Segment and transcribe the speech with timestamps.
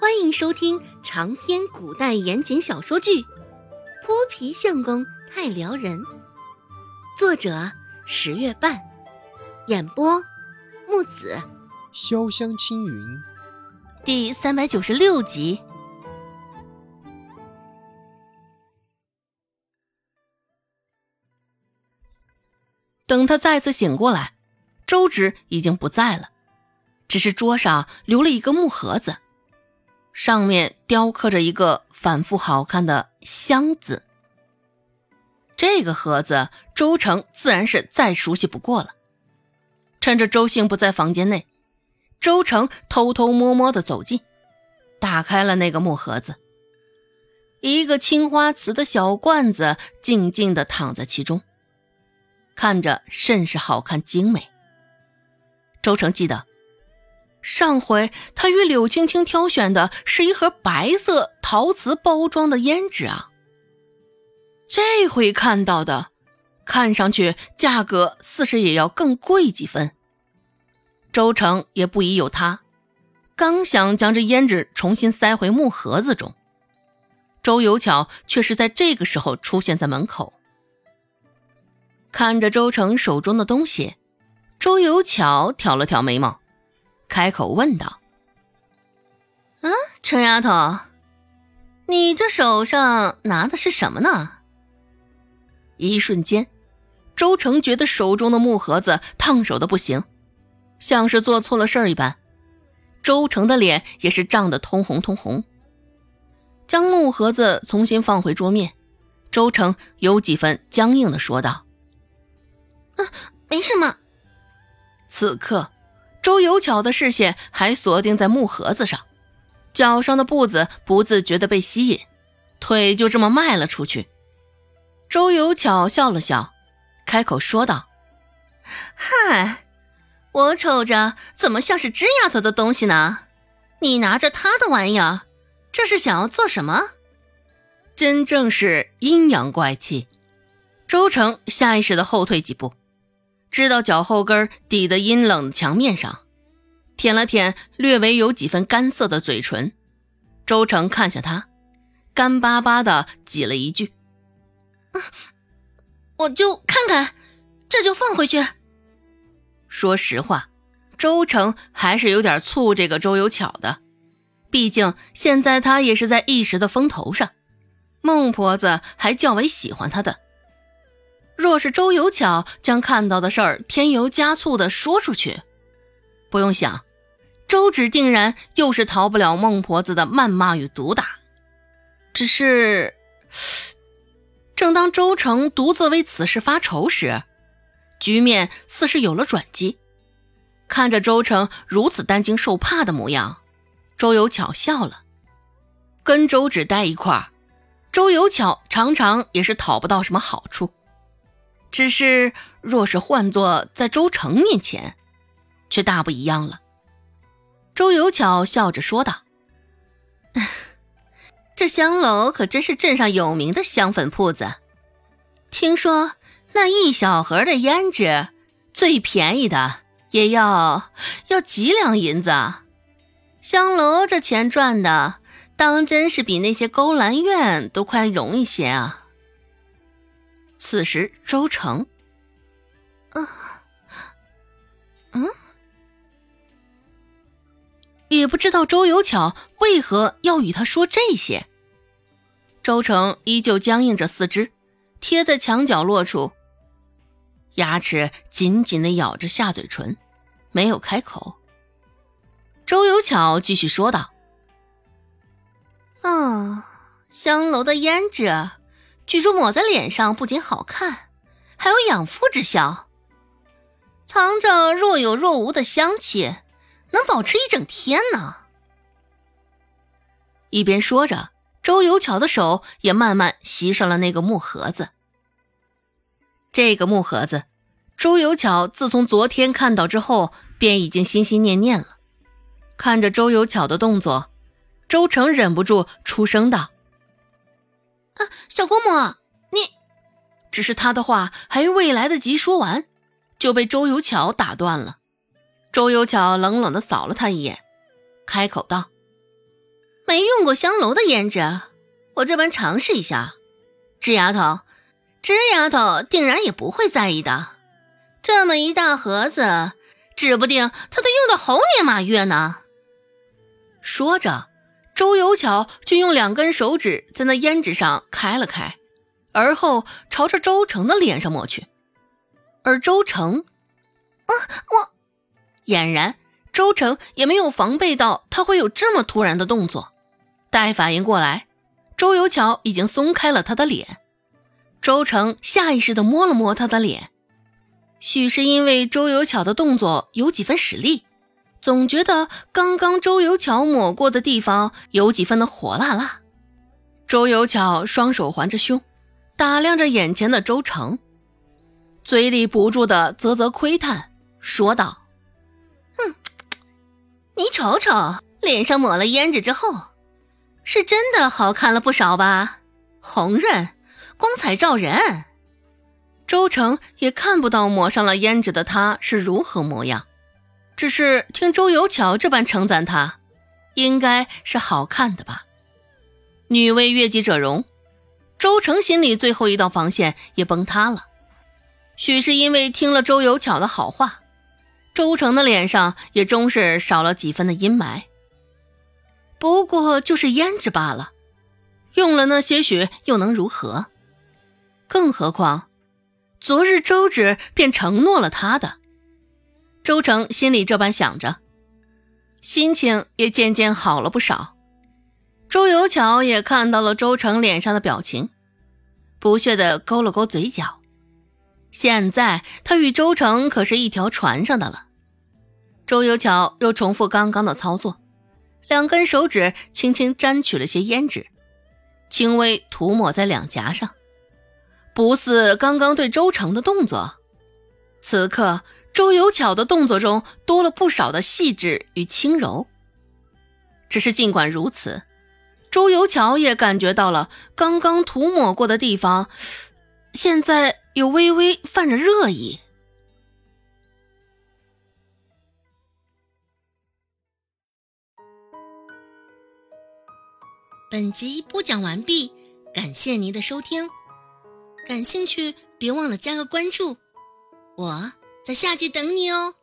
[0.00, 3.20] 欢迎收听长篇古代言情小说剧
[4.06, 5.98] 《泼皮相公太撩人》，
[7.18, 7.72] 作者
[8.06, 8.80] 十月半，
[9.66, 10.22] 演播
[10.86, 11.36] 木子
[11.92, 13.18] 潇湘青云，
[14.04, 15.60] 第三百九十六集。
[23.04, 24.34] 等他再次醒过来，
[24.86, 26.30] 周芷已经不在了，
[27.08, 29.16] 只是桌上留了一个木盒子。
[30.18, 34.02] 上面雕刻着一个反复好看的“香”字。
[35.56, 38.96] 这个盒子，周成自然是再熟悉不过了。
[40.00, 41.46] 趁着周兴不在房间内，
[42.18, 44.20] 周成偷偷摸摸的走近，
[44.98, 46.34] 打开了那个木盒子。
[47.60, 51.42] 一个青花瓷的小罐子静静的躺在其中，
[52.56, 54.48] 看着甚是好看精美。
[55.80, 56.44] 周成记得。
[57.48, 63.30] 上回他与柳青青挑选的是一盒白色陶瓷包装的胭脂啊，
[64.68, 66.08] 这回看到的，
[66.66, 69.92] 看上去价格似是也要更贵几分。
[71.10, 72.60] 周成也不疑有他，
[73.34, 76.34] 刚想将这胭脂重新塞回木盒子中，
[77.42, 80.34] 周有巧却是在这个时候出现在门口，
[82.12, 83.94] 看着周成手中的东西，
[84.58, 86.40] 周有巧挑了挑眉毛。
[87.08, 88.00] 开口问道
[89.62, 89.70] ：“啊，
[90.02, 90.78] 陈丫头，
[91.86, 94.32] 你这手上拿的是什么呢？”
[95.78, 96.46] 一瞬间，
[97.16, 100.04] 周成觉得手中的木盒子烫手的不行，
[100.78, 102.16] 像是做错了事儿一般。
[103.02, 105.44] 周成的脸也是涨得通红通红。
[106.66, 108.74] 将木盒子重新放回桌面，
[109.30, 111.64] 周成有几分僵硬的说道
[112.98, 113.06] ：“啊，
[113.48, 113.96] 没什么。”
[115.08, 115.70] 此刻。
[116.22, 119.00] 周有巧的视线还锁定在木盒子上，
[119.72, 122.00] 脚上的步子不自觉的被吸引，
[122.60, 124.08] 腿就这么迈了出去。
[125.08, 126.52] 周有巧笑了笑，
[127.06, 127.88] 开口说道
[128.94, 129.64] ：“嗨，
[130.32, 133.20] 我瞅着怎么像是枝丫头的东西呢？
[133.80, 135.22] 你拿着她的玩意儿，
[135.72, 136.90] 这是想要做什么？
[137.96, 140.08] 真正是阴阳怪气。”
[140.86, 142.72] 周成下意识的后退几步。
[143.50, 146.20] 知道脚后跟抵的阴冷的墙面上，
[146.96, 149.72] 舔了舔略微有几分干涩的嘴唇，
[150.46, 151.48] 周成看向他，
[152.14, 153.92] 干巴巴的挤了一句
[156.18, 157.14] ：“我就看看，
[157.68, 158.44] 这就放回去。”
[159.68, 160.48] 说实话，
[160.96, 163.80] 周成还是有点醋这个周有巧的，
[164.50, 167.30] 毕竟现在他也是在一时的风头上，
[168.00, 170.18] 孟婆子还较为喜欢他的。
[171.48, 175.40] 若是周有巧将看到的事儿添油加醋的说出去，
[176.28, 176.84] 不用想，
[177.48, 181.08] 周芷定然又是逃不了孟婆子的谩骂与毒打。
[182.12, 182.92] 只是，
[184.54, 187.22] 正当周成独自为此事发愁时，
[187.98, 189.78] 局面似是有了转机。
[190.68, 193.38] 看着周成如此担惊受怕的模样，
[193.96, 195.04] 周有巧笑了。
[196.04, 197.32] 跟周芷待一块儿，
[197.90, 200.74] 周有巧常常也是讨不到什么好处。
[201.70, 204.96] 只是，若是换作在周成面前，
[205.70, 206.60] 却大不一样了。
[207.74, 209.22] 周有巧笑着说道
[211.54, 214.54] ：“这香楼可真是镇上有名的香粉铺子。
[215.50, 216.12] 听说
[216.52, 218.28] 那一小盒的胭脂，
[218.72, 219.80] 最便宜的
[220.10, 220.90] 也要
[221.28, 222.32] 要几两银子。
[223.40, 225.16] 香楼这钱赚的，
[225.56, 229.04] 当真是比那些勾栏院都快容易些啊。”
[230.70, 231.86] 此时，周成，
[233.12, 233.62] 啊，
[235.12, 235.26] 嗯，
[238.08, 241.46] 也不知道周有巧为何要与他说这些。
[242.62, 244.52] 周成依旧僵硬着四肢，
[245.00, 246.32] 贴在墙角落处，
[247.54, 249.96] 牙齿紧紧的咬着下嘴唇，
[250.52, 251.38] 没有开口。
[252.66, 254.12] 周有巧继续说道
[256.04, 256.68] ：“啊，
[257.10, 258.50] 香楼的胭脂。”
[259.08, 261.08] 据说抹在脸上不仅好看，
[261.56, 262.86] 还有养肤之效，
[264.04, 266.36] 藏着若有若无的香气，
[266.90, 268.36] 能保持一整天呢。
[270.50, 271.30] 一边说着，
[271.62, 274.90] 周有巧的手也慢慢袭上了那个木盒子。
[276.52, 277.44] 这个木盒子，
[277.96, 281.96] 周有巧自从昨天看到之后，便已经心心念念了。
[282.76, 284.30] 看着周有巧的动作，
[284.86, 286.68] 周成忍不住出声道。
[288.18, 289.14] 啊，小姑母，
[289.52, 289.70] 你……
[290.50, 292.84] 只是他的话还未来得及说完，
[293.38, 294.98] 就被周有巧打断了。
[295.72, 297.60] 周有巧冷冷的扫了他一眼，
[298.26, 298.88] 开口道
[300.06, 301.60] ：“没用过香楼的胭脂，
[302.14, 303.34] 我这般尝试一下。
[304.00, 304.60] 智丫头，
[305.22, 307.48] 智丫头定然也不会在意的。
[308.22, 309.72] 这么一大盒子，
[310.16, 312.56] 指不定她都用到猴年马月呢。
[313.80, 314.47] 说着，
[314.98, 318.74] 周有巧就用两根手指在那胭脂上开了开，
[319.30, 321.68] 而后朝着周成的脸上抹去。
[322.64, 323.44] 而周成，
[324.26, 324.32] 啊，
[324.72, 324.92] 我
[325.66, 326.16] 俨然，
[326.52, 329.92] 周成也没有防备到他会有这么突然的动作。
[330.50, 331.46] 待反应过来，
[331.96, 333.98] 周有巧已经松开了他的脸。
[334.82, 337.10] 周成下意识地摸了摸他的脸，
[338.00, 341.04] 许是因为周有巧的动作有几分使力，
[341.60, 346.20] 总觉得刚刚周有巧抹过的地方有几分的火辣辣。
[347.06, 348.80] 周有巧双手环着胸，
[349.36, 350.98] 打量着眼前的周成，
[352.04, 354.98] 嘴里不住的啧啧窥探，说道
[355.96, 356.14] ：“哼，
[357.36, 359.68] 你瞅瞅，脸上抹了胭脂之后。”
[360.64, 362.58] 是真的好看了不少吧？
[363.00, 363.68] 红润，
[364.18, 365.24] 光彩照人。
[366.26, 370.04] 周成也看不到抹上了胭脂的他是如何模样，
[370.78, 373.18] 只是听周有巧这般称赞他，
[373.74, 375.44] 应该是好看的吧。
[376.46, 377.64] 女为悦己者容，
[378.38, 381.06] 周成心里最后一道防线也崩塌了。
[381.96, 384.20] 许是因为听了周有巧的好话，
[384.94, 388.02] 周成的脸上也终是少了几分的阴霾。
[389.40, 391.10] 不过就是胭脂罢了，
[391.94, 393.86] 用了那些许又能如何？
[394.86, 395.68] 更何况，
[396.40, 398.74] 昨日周芷便承诺了他的。
[399.88, 401.36] 周成心里这般想着，
[402.42, 404.54] 心情也渐渐好了不少。
[405.48, 408.28] 周有巧也看到了周成脸上的表情，
[409.18, 410.80] 不屑的勾了勾嘴角。
[411.72, 414.88] 现在他与周成可是一条船上的了。
[415.86, 417.96] 周有巧又重复刚刚的操作。
[418.68, 421.28] 两根手指轻轻沾取了些胭脂，
[422.10, 423.88] 轻微涂抹在两颊上，
[424.94, 427.14] 不似刚刚对周成的动作。
[428.02, 428.60] 此刻，
[428.98, 432.66] 周有巧的动作中多了不少的细致与轻柔。
[433.88, 435.02] 只是尽管如此，
[435.70, 439.30] 周有巧也感觉到了刚刚涂抹过的地方，
[440.14, 442.58] 现在有微微泛着热意。
[450.90, 452.32] 本集播讲完毕，
[452.74, 453.88] 感谢您的收听。
[454.88, 456.96] 感兴趣，别忘了加个关注，
[457.76, 458.12] 我
[458.48, 459.56] 在下集等你哦。